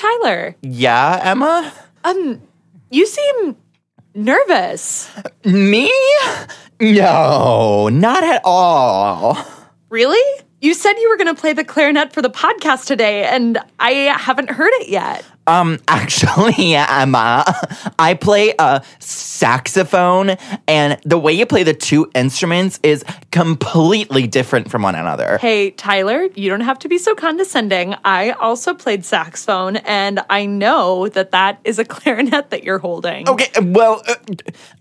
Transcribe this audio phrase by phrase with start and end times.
[0.00, 0.56] Tyler.
[0.62, 1.70] Yeah, Emma?
[2.04, 2.40] Um,
[2.90, 3.54] you seem
[4.14, 5.10] nervous.
[5.44, 5.92] Me?
[6.80, 9.36] No, not at all.
[9.90, 10.42] Really?
[10.62, 13.90] You said you were going to play the clarinet for the podcast today, and I
[14.18, 15.22] haven't heard it yet.
[15.46, 17.44] Um, actually, Emma,
[17.98, 20.30] I play a saxophone,
[20.66, 25.38] and the way you play the two instruments is completely different from one another.
[25.38, 27.94] Hey, Tyler, you don't have to be so condescending.
[28.04, 33.28] I also played saxophone, and I know that that is a clarinet that you're holding.
[33.28, 34.14] Okay, well, uh,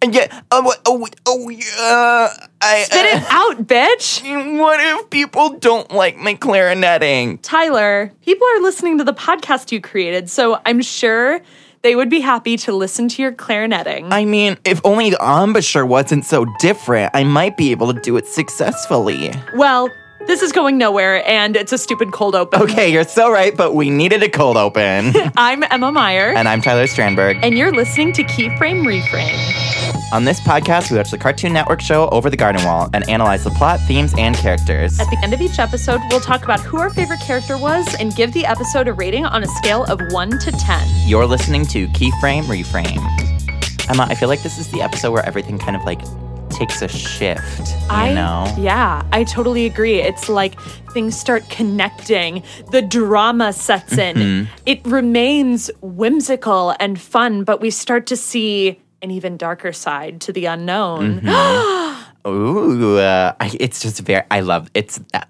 [0.10, 2.48] yeah, oh, oh, oh, yeah.
[2.62, 4.58] I, Spit it out, bitch.
[4.60, 7.40] What if people don't like my clarinetting?
[7.42, 11.42] Tyler, people are listening to the podcast you created, so I'm sure
[11.82, 14.08] they would be happy to listen to your clarinetting.
[14.12, 18.18] I mean, if only the embouchure wasn't so different, I might be able to do
[18.18, 19.32] it successfully.
[19.56, 19.90] well,
[20.28, 22.62] this is going nowhere, and it's a stupid cold open.
[22.62, 25.14] Okay, you're so right, but we needed a cold open.
[25.38, 27.40] I'm Emma Myhre, and I'm Tyler Strandberg.
[27.42, 29.69] and you're listening to Keyframe Reframe.
[30.12, 33.44] On this podcast, we watch the Cartoon Network show Over the Garden Wall and analyze
[33.44, 35.00] the plot, themes, and characters.
[35.00, 38.16] At the end of each episode, we'll talk about who our favorite character was and
[38.16, 40.88] give the episode a rating on a scale of 1 to 10.
[41.08, 42.98] You're listening to Keyframe Reframe.
[43.88, 46.02] Emma, I feel like this is the episode where everything kind of like
[46.50, 47.70] takes a shift.
[47.70, 48.52] You I know?
[48.58, 50.02] Yeah, I totally agree.
[50.02, 50.60] It's like
[50.92, 54.16] things start connecting, the drama sets in.
[54.18, 54.54] Mm-hmm.
[54.66, 60.34] It remains whimsical and fun, but we start to see an even darker side to
[60.34, 61.22] the unknown.
[61.22, 62.06] Mm-hmm.
[62.28, 64.24] Ooh, uh, it's just very.
[64.30, 65.00] I love it's.
[65.14, 65.22] Uh,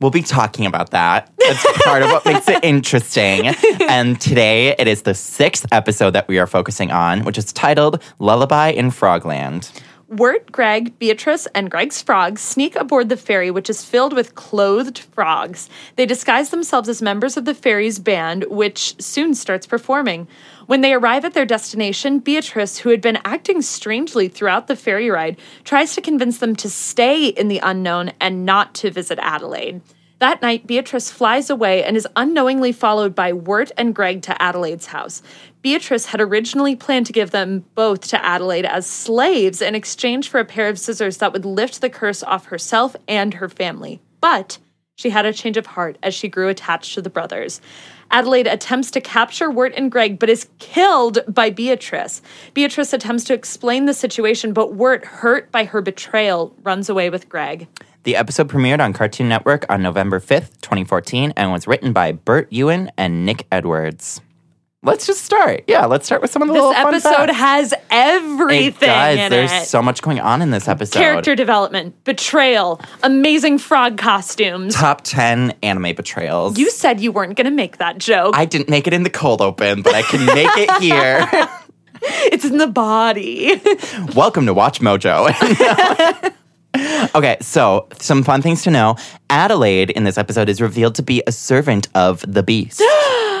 [0.00, 1.32] we'll be talking about that.
[1.38, 3.48] It's part of what makes it interesting.
[3.88, 8.02] And today it is the sixth episode that we are focusing on, which is titled
[8.20, 9.70] "Lullaby in Frogland."
[10.08, 15.00] Wirt, Greg, Beatrice, and Greg's frogs sneak aboard the ferry, which is filled with clothed
[15.00, 15.68] frogs.
[15.96, 20.28] They disguise themselves as members of the ferry's band, which soon starts performing.
[20.66, 25.08] When they arrive at their destination, Beatrice, who had been acting strangely throughout the ferry
[25.10, 29.80] ride, tries to convince them to stay in the unknown and not to visit Adelaide.
[30.18, 34.86] That night, Beatrice flies away and is unknowingly followed by Wirt and Greg to Adelaide's
[34.86, 35.22] house.
[35.62, 40.40] Beatrice had originally planned to give them both to Adelaide as slaves in exchange for
[40.40, 44.00] a pair of scissors that would lift the curse off herself and her family.
[44.20, 44.58] But
[44.96, 47.60] she had a change of heart as she grew attached to the brothers.
[48.10, 52.22] Adelaide attempts to capture Wirt and Greg, but is killed by Beatrice.
[52.54, 57.28] Beatrice attempts to explain the situation, but Wirt, hurt by her betrayal, runs away with
[57.28, 57.68] Greg.
[58.04, 62.50] The episode premiered on Cartoon Network on November 5th, 2014, and was written by Bert
[62.50, 64.20] Youn and Nick Edwards.
[64.86, 65.64] Let's just start.
[65.66, 69.18] Yeah, let's start with some of the This little fun episode has everything It does.
[69.18, 69.66] in There's it.
[69.66, 71.00] so much going on in this episode.
[71.00, 74.76] Character development, betrayal, amazing frog costumes.
[74.76, 76.56] Top 10 anime betrayals.
[76.56, 78.36] You said you weren't going to make that joke.
[78.36, 81.28] I didn't make it in the cold open, but I can make it here.
[82.30, 83.60] it's in the body.
[84.14, 85.26] Welcome to Watch Mojo.
[87.16, 88.94] okay, so some fun things to know.
[89.30, 92.80] Adelaide in this episode is revealed to be a servant of the beast.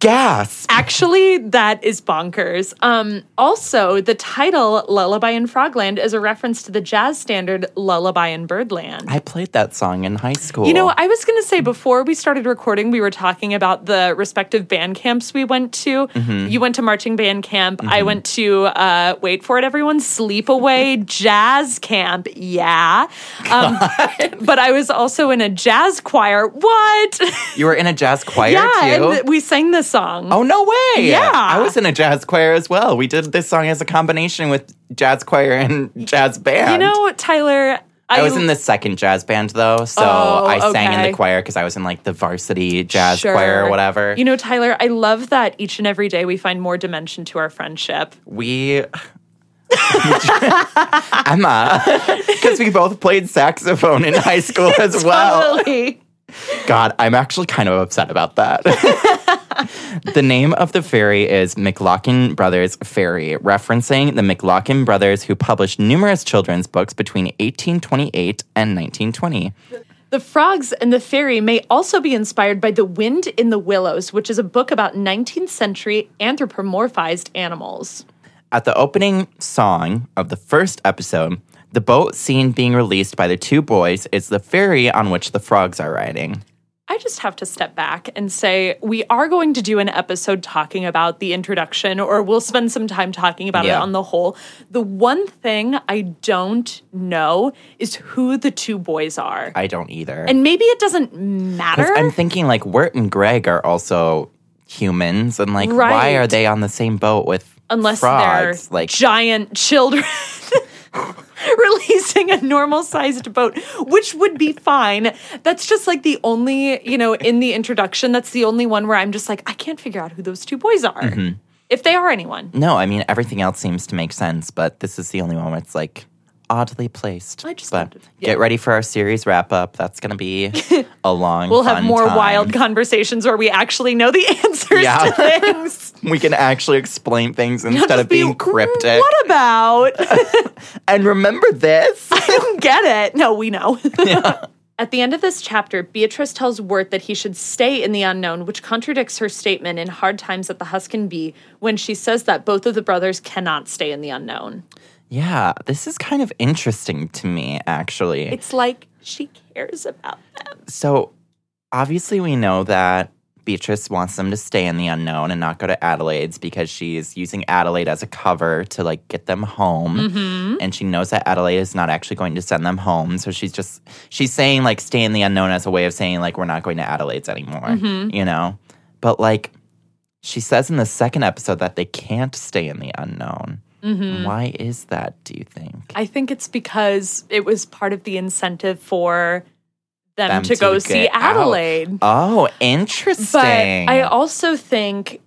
[0.00, 0.66] Gasp!
[0.70, 2.72] Actually, that is bonkers.
[2.82, 8.28] Um, also, the title Lullaby in Frogland is a reference to the jazz standard Lullaby
[8.28, 9.06] in Birdland.
[9.10, 10.68] I played that song in high school.
[10.68, 13.86] You know, I was going to say before we started recording, we were talking about
[13.86, 16.06] the respective band camps we went to.
[16.06, 16.46] Mm-hmm.
[16.46, 17.80] You went to marching band camp.
[17.82, 22.28] I went to, uh, wait for it, everyone, sleepaway jazz camp.
[22.36, 23.08] Yeah.
[23.50, 23.78] Um,
[24.40, 26.46] but I was also in a jazz choir.
[26.46, 27.20] What?
[27.56, 28.62] you were in a jazz choir yeah.
[28.62, 28.86] too?
[28.86, 30.32] And th- we sang this song.
[30.32, 31.08] Oh no way!
[31.08, 31.30] Yeah.
[31.34, 32.96] I was in a jazz choir as well.
[32.96, 36.72] We did this song as a combination with jazz choir and jazz band.
[36.72, 40.92] You know, Tyler, I was in the second jazz band though, so Oh, I sang
[40.94, 43.34] in the choir because I was in like the varsity jazz Sure.
[43.34, 44.14] choir or whatever.
[44.16, 47.38] You know, Tyler, I love that each and every day we find more dimension to
[47.38, 48.14] our friendship.
[48.24, 48.84] we
[51.26, 51.82] Emma,
[52.26, 55.58] because we both played saxophone in high school as well.
[55.58, 56.00] Totally.
[56.66, 58.62] God, I'm actually kind of upset about that.
[60.14, 65.78] The name of the ferry is McLoughlin Brothers Ferry, referencing the McLoughlin brothers who published
[65.78, 69.52] numerous children's books between 1828 and 1920.
[70.10, 74.12] The frogs and the fairy may also be inspired by The Wind in the Willows,
[74.12, 78.06] which is a book about 19th century anthropomorphized animals.
[78.50, 81.40] At the opening song of the first episode,
[81.72, 85.40] the boat scene being released by the two boys is the ferry on which the
[85.40, 86.42] frogs are riding.
[86.90, 90.42] I just have to step back and say we are going to do an episode
[90.42, 94.36] talking about the introduction, or we'll spend some time talking about it on the whole.
[94.70, 99.52] The one thing I don't know is who the two boys are.
[99.54, 100.24] I don't either.
[100.24, 101.86] and maybe it doesn't matter.
[101.96, 104.30] I'm thinking like Wirt and Greg are also
[104.66, 108.68] humans and like why are they on the same boat with Unless frogs?
[108.68, 110.04] they're like giant children
[111.58, 115.14] releasing a normal sized boat, which would be fine.
[115.42, 118.96] That's just like the only, you know, in the introduction, that's the only one where
[118.96, 121.02] I'm just like, I can't figure out who those two boys are.
[121.02, 121.36] Mm-hmm.
[121.70, 122.50] If they are anyone.
[122.54, 125.50] no, I mean everything else seems to make sense, but this is the only one
[125.50, 126.06] where it's like
[126.50, 127.44] oddly placed.
[127.44, 128.26] I just but yeah.
[128.26, 129.76] get ready for our series wrap up.
[129.76, 130.52] That's gonna be
[131.04, 131.50] a long.
[131.50, 132.16] We'll have more time.
[132.16, 134.98] wild conversations where we actually know the answers Yeah.
[134.98, 135.92] to things.
[136.02, 139.00] We can actually explain things instead of being be, mm, cryptic.
[139.00, 139.92] What about?
[140.86, 142.08] And remember this.
[142.12, 143.16] I don't get it.
[143.16, 143.78] No, we know.
[144.78, 148.02] At the end of this chapter, Beatrice tells Wirt that he should stay in the
[148.02, 152.22] unknown, which contradicts her statement in Hard Times at the Huskin Bee when she says
[152.24, 154.62] that both of the brothers cannot stay in the unknown.
[155.08, 158.22] Yeah, this is kind of interesting to me, actually.
[158.22, 160.58] It's like she cares about them.
[160.66, 161.12] So
[161.72, 163.12] obviously, we know that
[163.44, 167.16] Beatrice wants them to stay in the unknown and not go to Adelaide's because she's
[167.16, 169.96] using Adelaide as a cover to like get them home.
[169.96, 170.56] Mm-hmm.
[170.60, 173.16] And she knows that Adelaide is not actually going to send them home.
[173.16, 173.80] So she's just,
[174.10, 176.62] she's saying like stay in the unknown as a way of saying like we're not
[176.62, 178.14] going to Adelaide's anymore, Mm-hmm.
[178.14, 178.58] you know?
[179.00, 179.52] But like,
[180.20, 183.62] she says in the second episode that they can't stay in the unknown.
[183.82, 184.24] Mm-hmm.
[184.24, 185.92] Why is that, do you think?
[185.94, 189.44] I think it's because it was part of the incentive for
[190.16, 191.36] them, Them to to go see get out.
[191.36, 191.98] Adelaide.
[192.02, 193.26] Oh, interesting.
[193.32, 195.20] But I also think,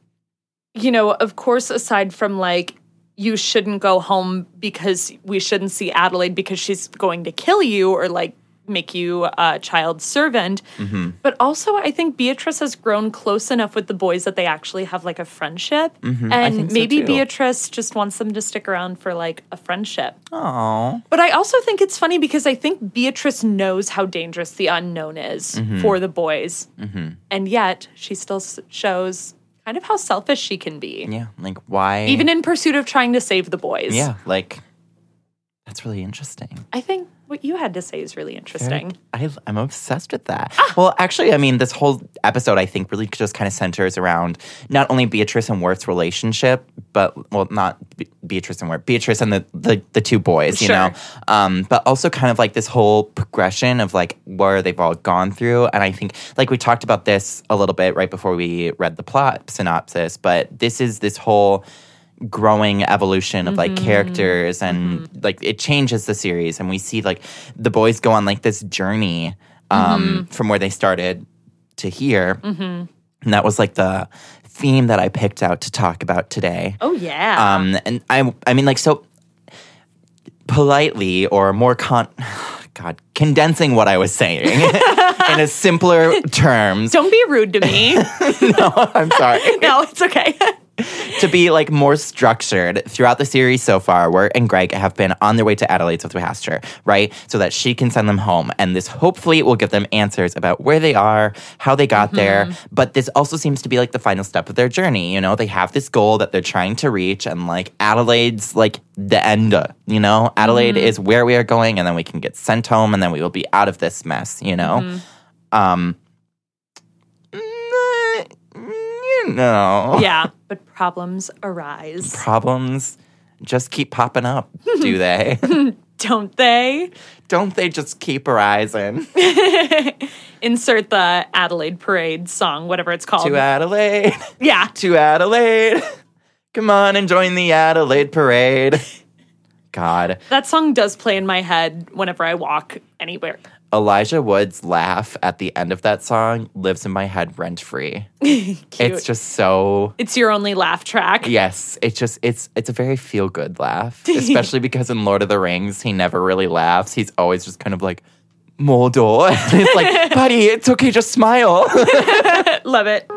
[0.74, 2.76] you know, of course, aside from like,
[3.16, 7.92] you shouldn't go home because we shouldn't see Adelaide because she's going to kill you
[7.92, 8.36] or like
[8.72, 10.62] make you a child servant.
[10.78, 11.12] Mm-hmm.
[11.22, 14.86] But also, I think Beatrice has grown close enough with the boys that they actually
[14.86, 16.00] have like a friendship.
[16.02, 16.32] Mm-hmm.
[16.32, 17.02] And so, maybe.
[17.02, 20.16] Beatrice just wants them to stick around for like a friendship.
[20.32, 21.02] Oh.
[21.10, 25.18] But I also think it's funny because I think Beatrice knows how dangerous the unknown
[25.18, 25.82] is Mm-hmm.
[25.82, 26.68] for the boys.
[27.30, 29.34] And yet she still shows
[29.66, 32.06] kind of how selfish she can be, Yeah, like why?
[32.08, 33.96] even in pursuit of trying to save the boys.
[33.96, 34.60] yeah, like
[35.72, 36.66] that's really interesting.
[36.74, 38.98] I think what you had to say is really interesting.
[39.14, 40.54] I, I'm obsessed with that.
[40.58, 40.74] Ah!
[40.76, 44.38] Well, actually, I mean, this whole episode, I think, really just kind of centers around
[44.68, 49.32] not only Beatrice and Wirt's relationship, but well, not Be- Beatrice and Wirt, Beatrice and
[49.32, 50.76] the the, the two boys, you Sure.
[50.76, 50.92] know,
[51.30, 55.32] um, but also kind of like this whole progression of like where they've all gone
[55.32, 55.68] through.
[55.68, 58.98] And I think, like we talked about this a little bit right before we read
[58.98, 61.64] the plot synopsis, but this is this whole
[62.30, 67.22] growing evolution of like characters and like it changes the series and we see like
[67.56, 69.36] the boys go on like this journey
[69.72, 71.26] um from where they started
[71.78, 72.40] to here.
[72.44, 72.88] And
[73.34, 74.08] that was like the
[74.44, 76.76] theme that i picked out to talk about today.
[76.82, 77.56] Oh, yeah.
[77.56, 79.06] um and i i mean like so
[80.48, 82.08] politely or more con
[82.74, 84.46] god condensing what i was saying
[85.32, 86.92] in a simpler terms.
[86.92, 87.96] Don't be rude to me.
[88.60, 89.40] no i'm sorry.
[89.62, 90.38] No, it's okay.
[91.20, 95.14] To be like more structured throughout the series so far, Wirt and Greg have been
[95.22, 97.14] on their way to Adelaide with Pasture, right?
[97.28, 98.52] So that she can send them home.
[98.58, 102.46] And this hopefully will give them answers about where they are, how they got there.
[102.46, 102.68] Mm-hmm.
[102.72, 105.14] But this also seems to be like the final step of their journey.
[105.14, 108.80] You know, they have this goal that they're trying to reach, and like Adelaide's like
[108.96, 109.56] the end,
[109.86, 110.32] you know?
[110.38, 110.86] Adelaide mm-hmm.
[110.86, 113.22] is where we are going, and then we can get sent home, and then we
[113.22, 114.80] will be out of this mess, you know?
[114.82, 114.98] Mm-hmm.
[115.54, 115.96] Um,
[119.28, 122.98] you know yeah, but problems arise, problems
[123.44, 124.50] just keep popping up,
[124.82, 125.40] do they?
[125.98, 126.92] don't they?
[127.28, 129.08] Don't they just keep arising
[130.42, 133.28] Insert the Adelaide Parade song, whatever it's called.
[133.28, 134.14] to Adelaide?
[134.40, 134.68] yeah.
[134.76, 135.84] To Adelaide.
[136.54, 138.82] Come on and join the Adelaide parade.
[139.72, 140.18] God.
[140.30, 143.38] That song does play in my head whenever I walk anywhere.
[143.74, 148.06] Elijah Wood's laugh at the end of that song lives in my head rent free.
[148.80, 151.28] It's just so It's your only laugh track.
[151.28, 155.30] Yes, it's just it's it's a very feel good laugh, especially because in Lord of
[155.30, 156.94] the Rings he never really laughs.
[156.94, 158.04] He's always just kind of like
[158.60, 159.30] Mordor.
[159.54, 161.66] It's like, buddy, it's okay, just smile.
[162.66, 163.10] Love it.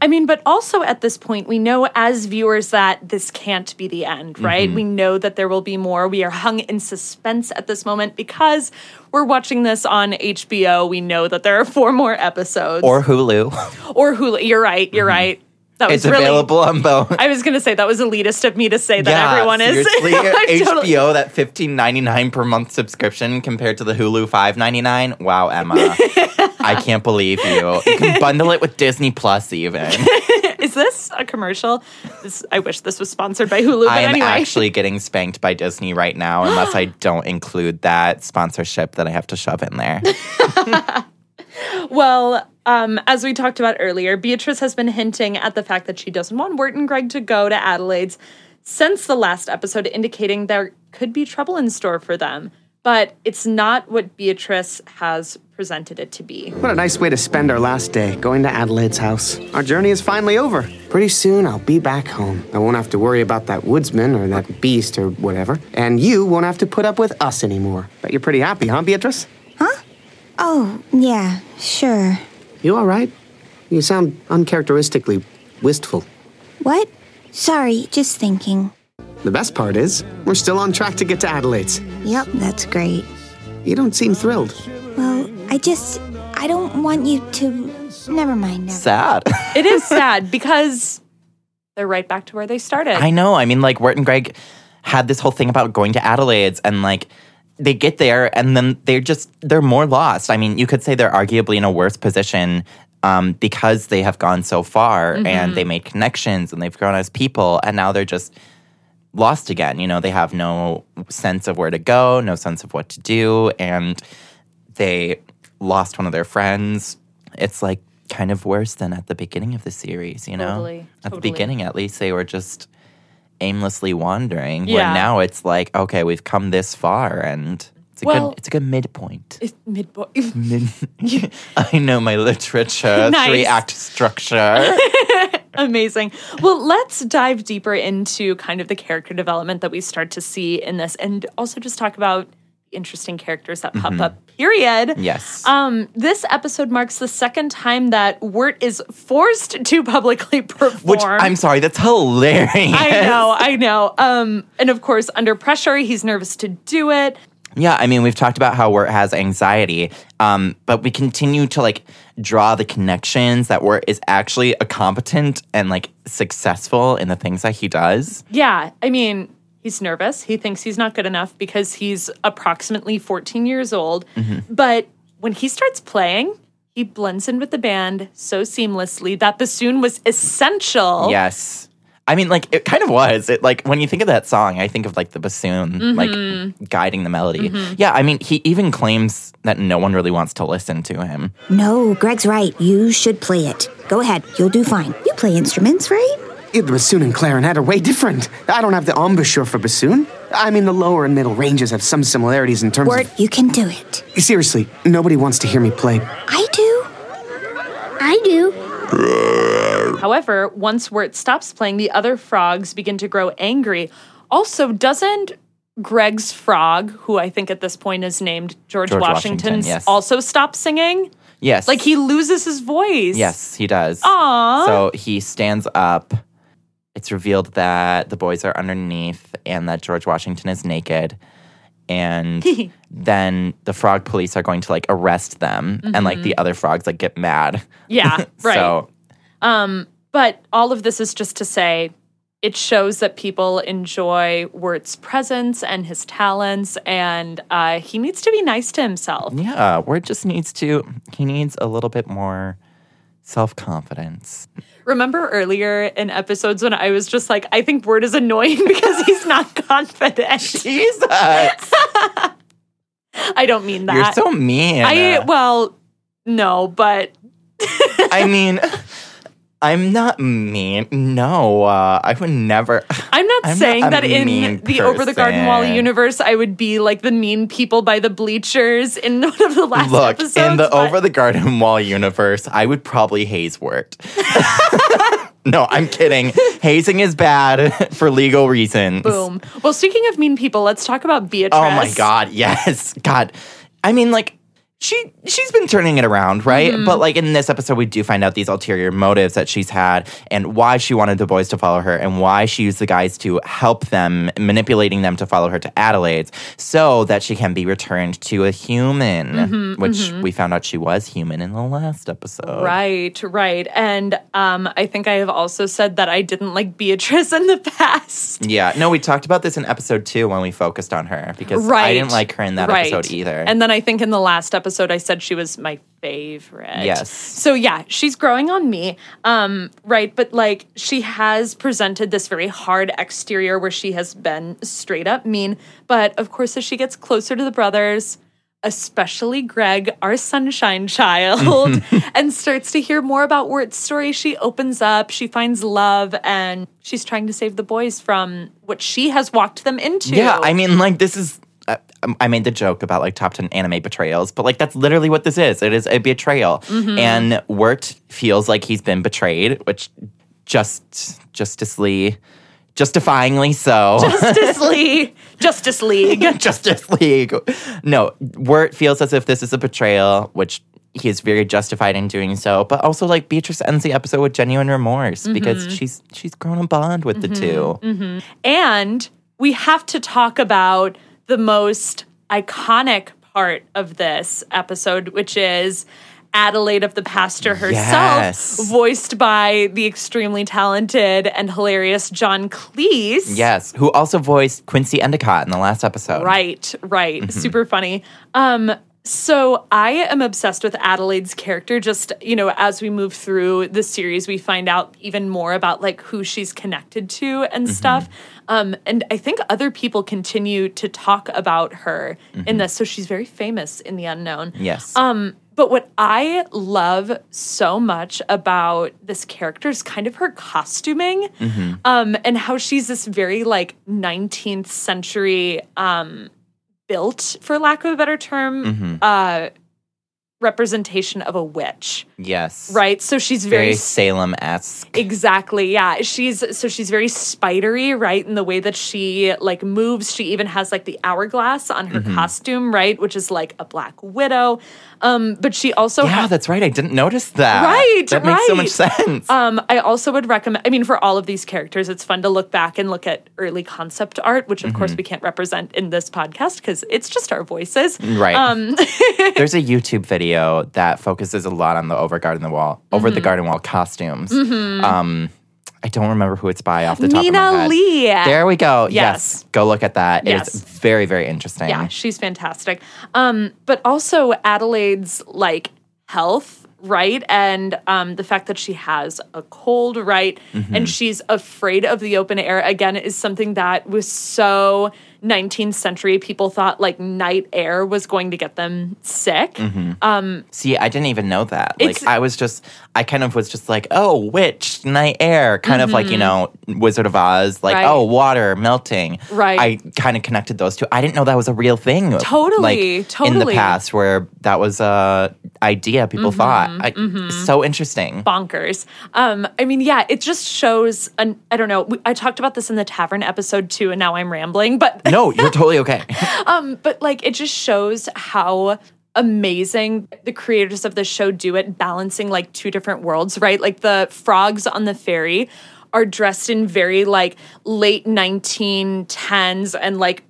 [0.00, 3.88] I mean, but also at this point, we know as viewers that this can't be
[3.88, 4.68] the end, right?
[4.68, 4.76] Mm-hmm.
[4.76, 6.06] We know that there will be more.
[6.06, 8.70] We are hung in suspense at this moment because
[9.10, 10.88] we're watching this on HBO.
[10.88, 12.84] We know that there are four more episodes.
[12.84, 13.92] or Hulu.
[13.96, 14.46] or Hulu.
[14.46, 14.92] You're right.
[14.92, 15.16] You're mm-hmm.
[15.16, 15.42] right.
[15.78, 16.24] That was really.
[16.24, 17.12] available on both.
[17.20, 19.86] I was going to say that was elitist of me to say that everyone is.
[19.90, 24.56] I totally- HBO that fifteen ninety nine per month subscription compared to the Hulu five
[24.56, 25.14] ninety nine.
[25.20, 25.74] Wow, Emma,
[26.60, 27.80] I can't believe you.
[27.86, 29.86] You can bundle it with Disney Plus even.
[30.60, 31.82] Is this a commercial?
[32.22, 33.86] This, I wish this was sponsored by Hulu.
[33.86, 37.82] But I am anyway, actually getting spanked by Disney right now unless I don't include
[37.82, 40.02] that sponsorship that I have to shove in there.
[41.90, 45.98] Well, um, as we talked about earlier, Beatrice has been hinting at the fact that
[45.98, 48.18] she doesn't want Wirt and Greg to go to Adelaide's
[48.62, 52.50] since the last episode, indicating there could be trouble in store for them.
[52.88, 56.52] But it's not what Beatrice has presented it to be.
[56.52, 59.38] What a nice way to spend our last day, going to Adelaide's house.
[59.52, 60.66] Our journey is finally over.
[60.88, 62.46] Pretty soon I'll be back home.
[62.54, 65.58] I won't have to worry about that woodsman or that beast or whatever.
[65.74, 67.90] And you won't have to put up with us anymore.
[68.00, 69.26] But you're pretty happy, huh, Beatrice?
[69.58, 69.82] Huh?
[70.38, 72.18] Oh, yeah, sure.
[72.62, 73.12] You all right?
[73.68, 75.22] You sound uncharacteristically
[75.60, 76.04] wistful.
[76.62, 76.88] What?
[77.32, 78.72] Sorry, just thinking.
[79.24, 81.80] The best part is, we're still on track to get to Adelaide's.
[82.04, 83.04] Yep, that's great.
[83.64, 84.54] You don't seem thrilled.
[84.96, 86.00] Well, I just.
[86.34, 87.50] I don't want you to.
[88.08, 88.66] Never mind.
[88.66, 88.78] Never.
[88.78, 89.24] Sad.
[89.56, 91.00] It is sad because
[91.76, 92.94] they're right back to where they started.
[92.94, 93.34] I know.
[93.34, 94.36] I mean, like, Wirt and Greg
[94.82, 97.08] had this whole thing about going to Adelaide's and like
[97.58, 100.30] they get there and then they're just they're more lost.
[100.30, 102.64] I mean, you could say they're arguably in a worse position
[103.02, 107.10] um, because they have gone so far and they made connections and they've grown as
[107.10, 108.32] people and now they're just
[109.14, 109.78] lost again.
[109.80, 113.00] You know, they have no sense of where to go, no sense of what to
[113.00, 114.00] do, and
[114.74, 115.20] they
[115.60, 116.96] lost one of their friends.
[117.36, 120.48] It's like kind of worse than at the beginning of the series, you know?
[120.54, 122.68] Totally, At the beginning, at least, they were just
[123.40, 124.66] aimlessly wandering.
[124.66, 124.74] Yeah.
[124.74, 128.48] Where now it's like, okay, we've come this far and it's a Well- good it's
[128.48, 129.38] a good midpoint.
[129.40, 130.06] It's mid-boy.
[130.34, 133.28] Mid- I know my literature, Nice.
[133.28, 134.76] three act structure.
[135.54, 136.12] Amazing.
[136.42, 140.62] Well, let's dive deeper into kind of the character development that we start to see
[140.62, 142.28] in this and also just talk about
[142.70, 144.94] interesting characters that pop up, period.
[144.98, 145.46] yes.
[145.46, 150.82] Um, this episode marks the second time that Wirt is forced to publicly perform.
[150.82, 152.50] Which I'm sorry, that's hilarious.
[152.54, 153.94] I know, I know.
[153.96, 157.16] Um, and of course, under pressure, he's nervous to do it.
[157.58, 161.62] Yeah, I mean, we've talked about how Wirt has anxiety, um, but we continue to
[161.62, 161.82] like
[162.20, 167.42] draw the connections that Wirt is actually a competent and like successful in the things
[167.42, 168.24] that he does.
[168.30, 170.22] Yeah, I mean, he's nervous.
[170.22, 174.04] He thinks he's not good enough because he's approximately 14 years old.
[174.16, 174.54] Mm-hmm.
[174.54, 174.88] But
[175.20, 176.38] when he starts playing,
[176.74, 181.10] he blends in with the band so seamlessly that bassoon was essential.
[181.10, 181.67] Yes.
[182.08, 183.28] I mean, like it kind of was.
[183.28, 185.98] It like when you think of that song, I think of like the bassoon, Mm-hmm.
[185.98, 187.50] like guiding the melody.
[187.76, 191.32] Yeah, I mean, he even claims that no one really wants to listen to him.
[191.50, 192.58] No, Greg's right.
[192.60, 193.68] You should play it.
[193.88, 194.22] Go ahead.
[194.38, 194.94] You'll do fine.
[195.06, 196.16] You play instruments, right?
[196.54, 198.30] Yeah, the bassoon and clarinet are way different.
[198.48, 200.06] I don't have the embouchure for bassoon.
[200.32, 203.28] I mean, the lower and middle ranges have some similarities in terms of Wirt, you
[203.28, 204.02] can do it.
[204.16, 206.00] Seriously, nobody wants to hear me play.
[206.02, 206.82] I do.
[208.00, 209.37] I do.
[209.98, 213.90] However, once Wirt stops playing, the other frogs begin to grow angry.
[214.30, 215.32] Also, doesn't
[215.80, 219.84] Greg's frog, who I think at this point is named George, George Washington, Washington, yes.
[219.86, 221.10] also stop singing?
[221.40, 221.68] Yes.
[221.68, 223.16] Like he loses his voice.
[223.16, 224.00] Yes, he does.
[224.02, 224.66] Aww.
[224.66, 226.14] So he stands up.
[226.94, 231.16] It's revealed that the boys are underneath and that George Washington is naked.
[231.88, 232.44] And
[232.90, 235.80] then the frog police are going to like arrest them.
[235.84, 236.24] And like mm-hmm.
[236.24, 237.62] the other frogs like get mad.
[237.86, 238.54] Yeah, right.
[238.54, 238.90] So
[239.40, 241.92] But all of this is just to say
[242.40, 248.30] it shows that people enjoy Wirt's presence and his talents, and uh, he needs to
[248.30, 249.34] be nice to himself.
[249.34, 250.84] yeah, Wirt just needs to,
[251.16, 252.56] he needs a little bit more
[253.22, 254.46] self confidence.
[254.84, 259.04] Remember earlier in episodes when I was just like, I think Wirt is annoying because
[259.04, 260.40] he's not confident.
[260.40, 261.06] Jesus.
[261.10, 262.34] I
[263.46, 263.94] don't mean that.
[263.94, 264.84] You're so mean.
[264.84, 265.76] I, well,
[266.24, 267.10] no, but
[268.12, 268.60] I mean,
[269.60, 270.86] I'm not mean.
[270.92, 272.84] No, uh, I would never.
[273.12, 276.56] I'm not I'm saying a that in the Over the Garden Wall universe, I would
[276.56, 280.36] be like the mean people by the bleachers in one of the last Look, episodes.
[280.36, 283.58] in the but- Over the Garden Wall universe, I would probably haze
[285.44, 286.32] no, I'm kidding.
[286.62, 289.02] Hazing is bad for legal reasons.
[289.02, 289.40] Boom.
[289.64, 291.58] Well, speaking of mean people, let's talk about Beatrice.
[291.60, 292.94] Oh my god, yes.
[293.02, 293.32] God.
[293.82, 294.37] I mean like
[294.80, 296.72] she she's been turning it around, right?
[296.72, 296.84] Mm-hmm.
[296.84, 300.08] But like in this episode we do find out these ulterior motives that she's had
[300.30, 303.18] and why she wanted the boys to follow her and why she used the guys
[303.18, 307.66] to help them manipulating them to follow her to Adelaide's so that she can be
[307.66, 312.08] returned to a human, Mm-hmm, which we found out she was human in the last
[312.08, 312.62] episode.
[312.62, 313.66] Right, right.
[313.74, 317.58] And um, I think I have also said that I didn't like Beatrice in the
[317.58, 318.46] past.
[318.46, 321.64] Yeah, no, we talked about this in episode 2 when we focused on her because
[321.66, 321.86] Right.
[321.86, 322.92] I didn't like her in that Right.
[322.92, 323.42] episode either.
[323.44, 326.84] And then I think in the last episode I said she was my favorite.
[326.84, 327.10] Yes.
[327.10, 328.96] So yeah, she's growing on me.
[329.24, 334.60] Um, right, but like she has presented this very hard exterior where she has been
[334.62, 335.56] straight up mean.
[335.86, 338.18] But of course, as she gets closer to the brothers,
[338.62, 341.82] especially Greg, our sunshine child,
[342.14, 344.12] and starts to hear more about Wirt's story.
[344.12, 348.82] She opens up, she finds love, and she's trying to save the boys from what
[348.82, 350.14] she has walked them into.
[350.14, 351.40] Yeah, I mean, like, this is.
[351.68, 351.76] Uh,
[352.20, 355.22] I made the joke about like top 10 anime betrayals, but like, that's literally what
[355.24, 355.62] this is.
[355.62, 356.58] It is a betrayal.
[356.60, 356.98] Mm-hmm.
[356.98, 359.90] And Wirt feels like he's been betrayed, which
[360.46, 362.16] just, Justice Lee,
[362.74, 363.98] justifyingly so.
[364.00, 365.14] Justice League.
[365.40, 366.20] Justice League.
[366.38, 367.34] Justice League.
[367.82, 370.62] No, Wirt feels as if this is a betrayal, which
[370.94, 372.64] he is very justified in doing so.
[372.64, 375.32] But also, like Beatrice ends the episode with genuine remorse Mm-hmm.
[375.34, 379.08] because she's she's grown a bond with the 2 And
[379.38, 380.96] we have to talk about
[381.28, 385.86] the most iconic part of this episode, which is
[386.34, 387.74] Adelaide of the Pasture herself,
[388.20, 388.68] Yes.
[388.68, 393.36] voiced by the extremely talented and hilarious John Cleese.
[393.36, 396.22] Yes, who also voiced Quincy Endicott in the last episode.
[396.24, 397.22] Right, right.
[397.22, 397.30] Mm-hmm.
[397.30, 398.02] Super funny.
[398.34, 398.72] Um,
[399.08, 401.80] so I am obsessed with Adelaide's character.
[401.80, 405.80] Just, you know, as we move through the series, we find out even more about
[405.80, 407.72] like who she's connected to and Mm-hmm.
[407.74, 408.08] stuff.
[408.48, 412.72] Um, and I think other people continue to talk about her in this.
[412.72, 414.52] So she's very famous in the unknown.
[414.52, 414.64] Mm-hmm.
[414.64, 414.94] Yes.
[414.96, 421.28] Um, but what I love so much about this character is kind of her costuming,
[421.40, 421.72] Mm-hmm.
[421.84, 426.28] um, and how she's this very like 19th century um,
[426.88, 428.94] built, for lack of a better term, Mm-hmm.
[429.02, 429.48] uh,
[430.40, 432.70] representation of a witch, yes.
[432.72, 433.02] right?
[433.02, 434.96] So she's Very very Salem esque.
[434.96, 435.72] Exactly.
[435.72, 435.96] Yeah.
[436.02, 438.24] She's so she's very spidery, right?
[438.24, 440.14] In the way that she like moves.
[440.14, 442.10] She even has like the hourglass on Mm-hmm.
[442.10, 442.96] her costume, right?
[443.00, 444.60] Which is like a black widow.
[445.00, 446.62] Um, but she also Yeah, has that's right.
[446.62, 447.64] I didn't notice that.
[447.64, 449.28] Right, That makes so much sense.
[449.30, 450.66] um, I also would recommend.
[450.66, 453.28] I mean, for all of these characters, it's fun to look back and look at
[453.38, 457.32] early concept art, which of course we can't represent in this podcast because it's just
[457.32, 457.98] our voices.
[458.00, 458.34] Right.
[458.34, 458.74] Um,
[459.36, 463.08] There's a YouTube video that focuses a lot on the over garden the wall, over
[463.08, 463.14] Mm-hmm.
[463.14, 464.32] the garden wall costumes.
[464.32, 465.30] Um,
[465.82, 467.70] I don't remember who it's by off the top of my head.
[467.70, 468.06] Lee.
[468.06, 468.88] There we go.
[468.90, 468.94] Yes.
[468.94, 469.44] Yes.
[469.52, 470.26] Go look at that.
[470.26, 470.48] Yes.
[470.48, 471.68] It's very, very interesting.
[471.68, 472.82] Yeah, she's fantastic.
[473.14, 475.70] Um, but also Adelaide's like
[476.06, 477.22] health, right?
[477.28, 480.38] And um, the fact that she has a cold, right?
[480.52, 480.74] Mm-hmm.
[480.74, 484.90] And she's afraid of the open air again is something that was so
[485.22, 486.18] 19th century.
[486.18, 489.54] People thought like night air was going to get them sick.
[489.54, 490.40] Mm-hmm.
[490.50, 491.76] See, I didn't even know that.
[491.80, 495.82] Like, I was just, I kind of was just like, oh, witch, night air, kind
[495.82, 497.84] of like, you know, Wizard of Oz, like, Mm-hmm.
[497.84, 497.90] Right.
[497.92, 499.18] oh, water melting.
[499.30, 499.58] Right.
[499.60, 500.86] I kind of connected those two.
[500.90, 502.16] I didn't know that was a real thing.
[502.18, 506.70] Totally, Like, in the past, where that was a idea people thought.
[506.80, 508.22] I, So interesting.
[508.24, 508.86] bonkers.
[509.14, 511.10] Um, I mean, yeah, it just shows.
[511.18, 511.88] An, I don't know.
[512.04, 514.78] I talked about this in the tavern episode too, and now I'm rambling.
[514.78, 516.02] But No, you're totally okay.
[516.46, 518.78] Um, but like it just shows how
[519.14, 523.60] amazing the creators of the show do it balancing like two different worlds right?
[523.60, 525.50] Like the frogs on the ferry
[525.92, 530.24] are dressed in very like late 1910s and like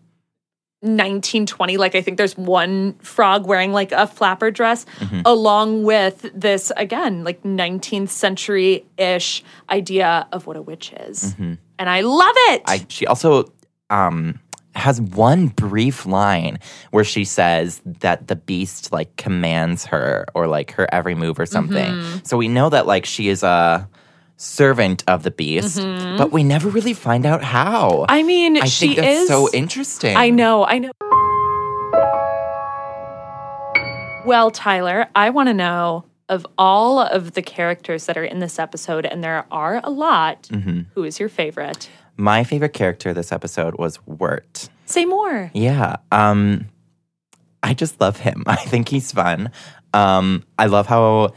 [0.80, 5.22] 1920 like i think there's one frog wearing like a flapper dress mm-hmm.
[5.24, 11.34] along with this again like 19th century ish idea of what a witch is.
[11.34, 11.54] Mm-hmm.
[11.80, 12.62] And i love it!
[12.66, 13.52] I, she also
[13.90, 14.38] um,
[14.74, 16.58] has one brief line
[16.90, 21.46] where she says that the beast like commands her or like her every move or
[21.46, 21.92] something.
[21.92, 22.18] Mm-hmm.
[22.24, 23.88] So we know that like she is a
[24.36, 25.78] servant of the beast,
[26.16, 27.90] but we never really find out how.
[27.90, 28.04] Mm-hmm.
[28.08, 30.16] i mean I she think that's is so interesting.
[30.16, 30.92] I know, I know.
[34.24, 38.58] Well, Tyler, I want to know of all of the characters that are in this
[38.58, 40.80] episode, and there are a lot, Mm-hmm.
[40.94, 41.88] who is your favorite?
[42.18, 44.68] My favorite character this episode was Wirt.
[44.86, 45.50] Say more.
[45.54, 45.96] Yeah.
[46.12, 46.66] Um
[47.62, 48.42] I just love him.
[48.46, 49.50] I think he's fun.
[49.94, 51.32] Um I love how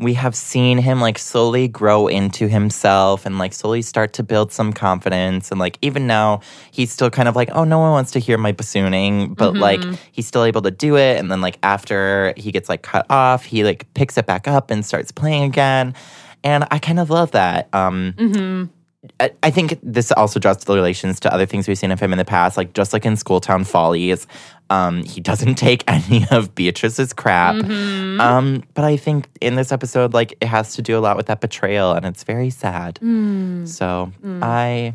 [0.00, 4.50] we have seen him like slowly grow into himself and like slowly start to build
[4.50, 6.40] some confidence and like even now
[6.72, 9.80] he's still kind of like oh no one wants to hear my bassooning but like
[10.10, 13.44] he's still able to do it and then like after he gets like cut off
[13.44, 15.94] he like picks it back up and starts playing again
[16.42, 18.68] and I kind of love that um I-
[19.20, 22.18] I think this also draws the relations to other things we've seen of him in
[22.18, 24.26] the past, like just like in Schooltown Follies,
[24.70, 27.56] um, he doesn't take any of Beatrice's crap.
[28.20, 31.26] Um, but I think in this episode, like it has to do a lot with
[31.26, 32.98] that betrayal, and it's very sad.
[33.66, 34.12] So
[34.42, 34.94] I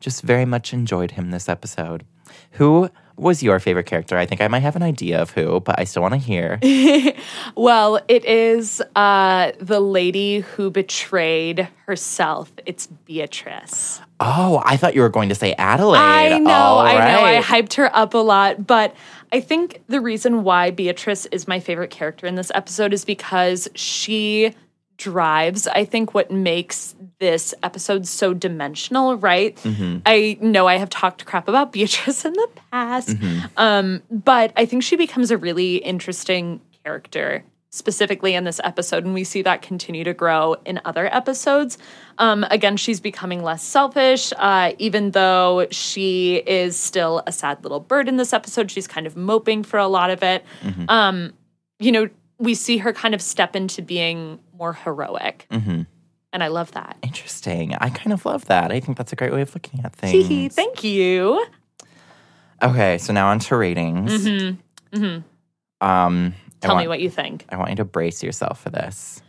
[0.00, 2.04] just very much enjoyed him this episode.
[2.52, 2.88] Who
[3.20, 4.16] was your favorite character?
[4.16, 6.58] I think I might have an idea of who, but I still want to hear.
[7.56, 12.52] Well, it is uh, the lady who betrayed herself.
[12.64, 14.00] It's Beatrice.
[14.20, 15.98] oh, I thought you were going to say Adelaide.
[15.98, 17.24] I know, All I know.
[17.24, 18.94] I hyped her up a lot, but
[19.32, 23.68] I think the reason why Beatrice is my favorite character in this episode is because
[23.74, 24.54] she
[25.00, 29.58] drives, I think, what makes this episode so dimensional, right?
[30.06, 33.16] I know I have talked crap about Beatrice in the past,
[33.56, 39.14] um, but I think she becomes a really interesting character specifically in this episode and
[39.14, 41.78] we see that continue to grow in other episodes.
[42.18, 47.78] Um, again she's becoming less selfish uh, even though she is still a sad little
[47.78, 48.72] bird in this episode.
[48.72, 50.44] She's kind of moping for a lot of it.
[50.88, 51.32] Um,
[51.78, 52.08] you know
[52.38, 55.86] we see her kind of step into being more heroic and
[56.44, 57.74] i love that Interesting.
[57.74, 58.70] I kind of love that.
[58.70, 60.54] I think that's a great way of looking at things.
[60.54, 61.44] thank you
[62.62, 64.26] Okay, so now on to ratings.
[64.26, 64.58] Um,
[64.92, 66.28] I Mm-hmm.
[66.60, 69.22] tell want, me what you think I want you to brace yourself for this.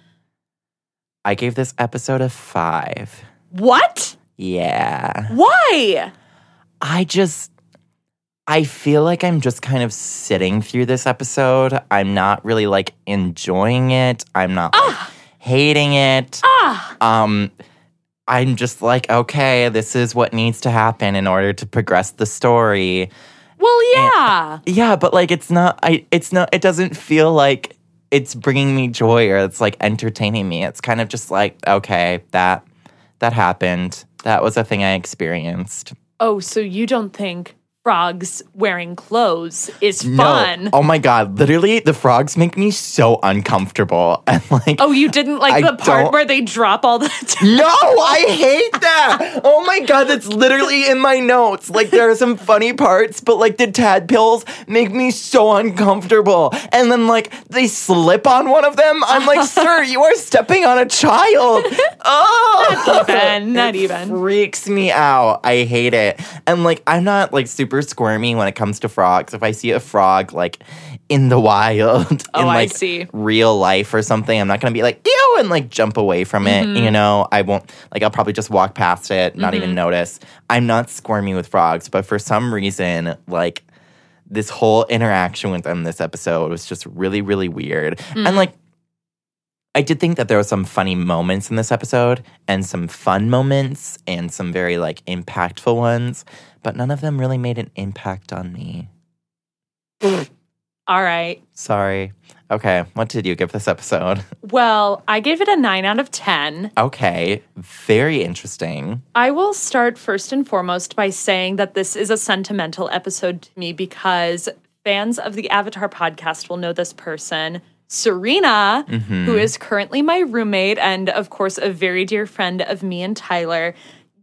[1.24, 3.24] I gave this episode a five.
[3.52, 5.28] what Yeah.
[5.34, 6.12] why
[6.82, 7.52] I just
[8.48, 11.80] I feel like I'm just kind of sitting through this episode.
[11.90, 14.26] I'm not really like enjoying it.
[14.36, 14.98] I'm not like,
[15.42, 16.40] hating it.
[16.44, 17.52] ah Um
[18.28, 22.26] I'm just like, okay, this is what needs to happen in order to progress the
[22.26, 23.10] story.
[23.58, 27.76] well yeah Yeah, but like it's not I it's not it doesn't feel like
[28.12, 30.64] it's bringing me joy or it's like entertaining me.
[30.64, 32.64] It's kind of just like, okay, that
[33.20, 34.06] that happened.
[34.24, 35.94] That was a thing I experienced.
[36.20, 40.66] Oh, so you don't think frogs wearing clothes is fun?
[40.66, 40.70] No.
[40.74, 44.24] Oh my god, literally the frogs make me so uncomfortable.
[44.32, 47.10] And like Oh, you didn't like I the part don't- where they drop all the.
[47.44, 49.42] No, I hate that.
[49.44, 51.70] Oh my god, that's literally in my notes.
[51.72, 56.54] Like there are some funny parts, but like the tadpoles make me so uncomfortable.
[56.72, 59.04] And then like they slip on one of them.
[59.06, 61.66] I'm like, sir, you are stepping on a child.
[62.06, 64.10] Oh, even, not It even.
[64.10, 65.42] freaks me out.
[65.44, 66.20] I hate it.
[66.46, 69.34] And like I'm not like super squirmy when it comes to frogs.
[69.34, 70.62] If I see a frog like
[71.08, 73.08] in the wild, in Oh, I like see.
[73.14, 76.48] real life or something, I'm not gonna be like ew and like jump away from
[76.48, 76.66] it.
[76.66, 76.84] Mm-hmm.
[76.84, 79.64] You know, I won't like I'll probably just walk past it, not Mm-hmm.
[79.64, 80.20] even notice.
[80.50, 83.64] I'm not squirmy with frogs, but for some reason, like
[84.30, 87.98] this whole interaction with them this episode was just really, really weird.
[88.12, 88.28] Mm.
[88.28, 88.54] And like
[89.74, 93.30] I did think that there were some funny moments in this episode and some fun
[93.30, 96.26] moments and some very like impactful ones,
[96.62, 98.90] but none of them really made an impact on me.
[100.04, 100.26] all
[101.04, 101.42] right.
[101.54, 102.12] Sorry.
[102.50, 104.26] Okay, what did you give this episode?
[104.42, 106.72] Well, I gave it a nine out of 10.
[106.78, 109.02] Okay, very interesting.
[109.16, 113.52] I will start first and foremost by saying that this is a sentimental episode to
[113.56, 114.50] me because
[114.84, 117.62] fans of the Avatar podcast will know this person.
[117.92, 123.04] Serena, who is currently my roommate and, of course, a very dear friend of me
[123.04, 123.76] and Tyler,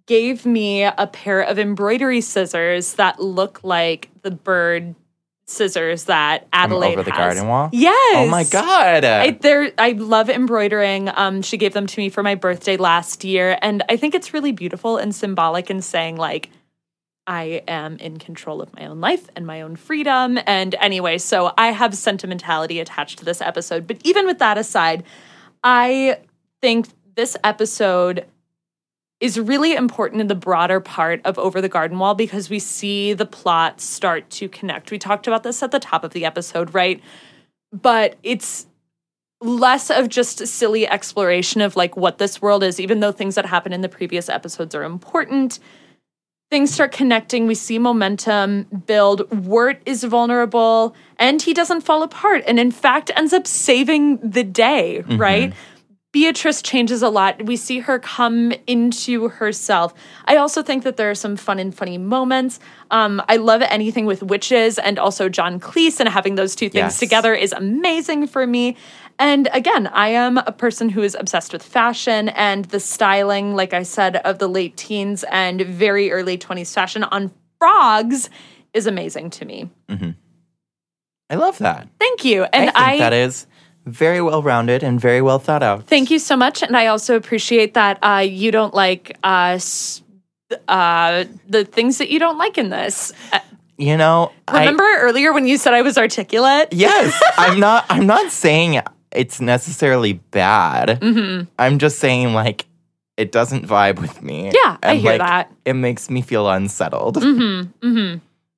[0.06, 4.94] gave me a pair of embroidery scissors that look like the bird
[5.44, 7.18] scissors that From Adelaide over the has.
[7.18, 7.68] garden wall?
[7.74, 8.16] Yes.
[8.16, 9.04] Oh my god.
[9.04, 11.10] I, they're, I love embroidering.
[11.14, 14.32] Um, she gave them to me for my birthday last year, and I think it's
[14.32, 16.48] really beautiful and symbolic in saying like
[17.28, 20.38] I am in control of my own life and my own freedom.
[20.46, 23.86] And anyway, so I have sentimentality attached to this episode.
[23.86, 25.04] But even with that aside,
[25.62, 26.20] I
[26.62, 28.24] think this episode
[29.20, 33.12] is really important in the broader part of Over the Garden Wall because we see
[33.12, 34.90] the plot start to connect.
[34.90, 37.02] We talked about this at the top of the episode, right?
[37.72, 38.66] But it's
[39.42, 43.44] less of just silly exploration of like what this world is, even though things that
[43.44, 45.58] happen in the previous episodes are important.
[46.50, 47.46] Things start connecting.
[47.46, 49.30] We see momentum build.
[49.46, 52.42] Wirt is vulnerable and he doesn't fall apart.
[52.46, 55.52] And in fact, ends up saving the day, right?
[56.10, 57.44] Beatrice changes a lot.
[57.44, 59.92] We see her come into herself.
[60.24, 62.60] I also think that there are some fun and funny moments.
[62.90, 66.76] Um, I love anything with witches and also John Cleese, and having those two things
[66.94, 66.98] Yes.
[66.98, 68.78] together is amazing for me.
[69.18, 73.72] And again, I am a person who is obsessed with fashion and the styling, like
[73.74, 78.30] I said, of the late teens and very early 20s fashion on frogs
[78.72, 79.70] is amazing to me.
[81.30, 81.88] I love that.
[81.98, 82.44] Thank you.
[82.44, 83.46] And I think I, that is
[83.86, 85.86] very well rounded and very well thought out.
[85.86, 89.58] Thank you so much, and I also appreciate that uh, you don't like uh,
[90.68, 93.12] uh, the things that you don't like in this.
[93.32, 93.40] Uh,
[93.78, 96.68] You know, I- remember earlier when you said I was articulate?
[96.72, 97.84] Yes, I'm not.
[97.88, 98.80] I'm not saying
[99.12, 101.00] it's necessarily bad.
[101.00, 101.44] Mm-hmm.
[101.58, 102.66] I'm just saying like
[103.16, 104.52] it doesn't vibe with me.
[104.54, 105.52] Yeah, I hear like, that.
[105.64, 107.16] It makes me feel unsettled.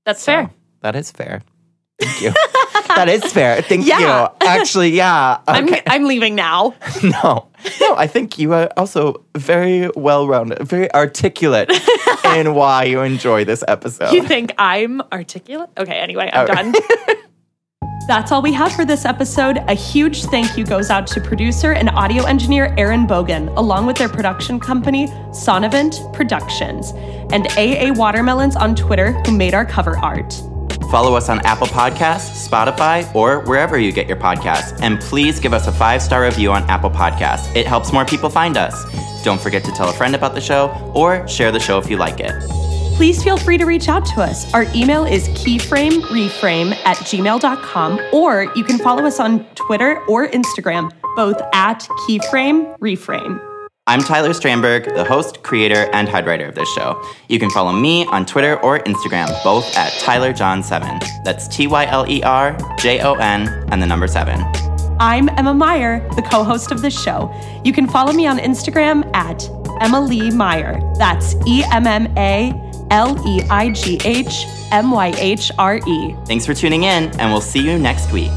[0.04, 0.50] That's So, fair.
[0.82, 1.42] that is fair.
[2.00, 2.32] Thank you.
[2.96, 3.60] that is fair.
[3.62, 4.00] Thank Yeah.
[4.40, 4.46] you.
[4.46, 5.38] Actually, yeah.
[5.48, 6.74] I'm I'm leaving now.
[7.02, 7.48] no,
[7.80, 7.94] no.
[7.96, 11.70] I think you are also very well rounded, very articulate
[12.36, 14.12] in why you enjoy this episode.
[14.12, 15.68] You think I'm articulate?
[15.78, 16.54] Okay, anyway, I'm Oh.
[16.54, 16.74] done.
[18.06, 19.58] That's all we have for this episode.
[19.68, 23.96] A huge thank you goes out to producer and audio engineer Aaron Bogan, along with
[23.98, 26.92] their production company, Sonavent Productions,
[27.32, 30.32] and AA Watermelons on Twitter, who made our cover art.
[30.90, 34.76] Follow us on Apple Podcasts, Spotify, or wherever you get your podcasts.
[34.82, 37.54] And please give us a five star review on Apple Podcasts.
[37.54, 38.74] It helps more people find us.
[39.22, 41.96] Don't forget to tell a friend about the show or share the show if you
[41.96, 42.69] like it.
[43.00, 44.52] Please feel free to reach out to us.
[44.52, 50.92] Our email is keyframereframe at gmail.com, or you can follow us on Twitter or Instagram,
[51.16, 53.42] both at keyframereframe.
[53.86, 57.02] I'm Tyler Strandberg, the host, creator, and head writer of this show.
[57.30, 61.24] You can follow me on Twitter or Instagram, both at TylerJon7.
[61.24, 64.42] That's T Y L E R J O N and the number seven.
[65.00, 67.32] I'm Emma Myhre, the co host of this show.
[67.64, 69.48] You can follow me on Instagram at
[69.80, 70.98] Emma Leigh Myhre.
[70.98, 76.16] That's E M M A L E I G H M Y H R E.
[76.26, 78.30] Thanks for tuning in, and we'll see you next week.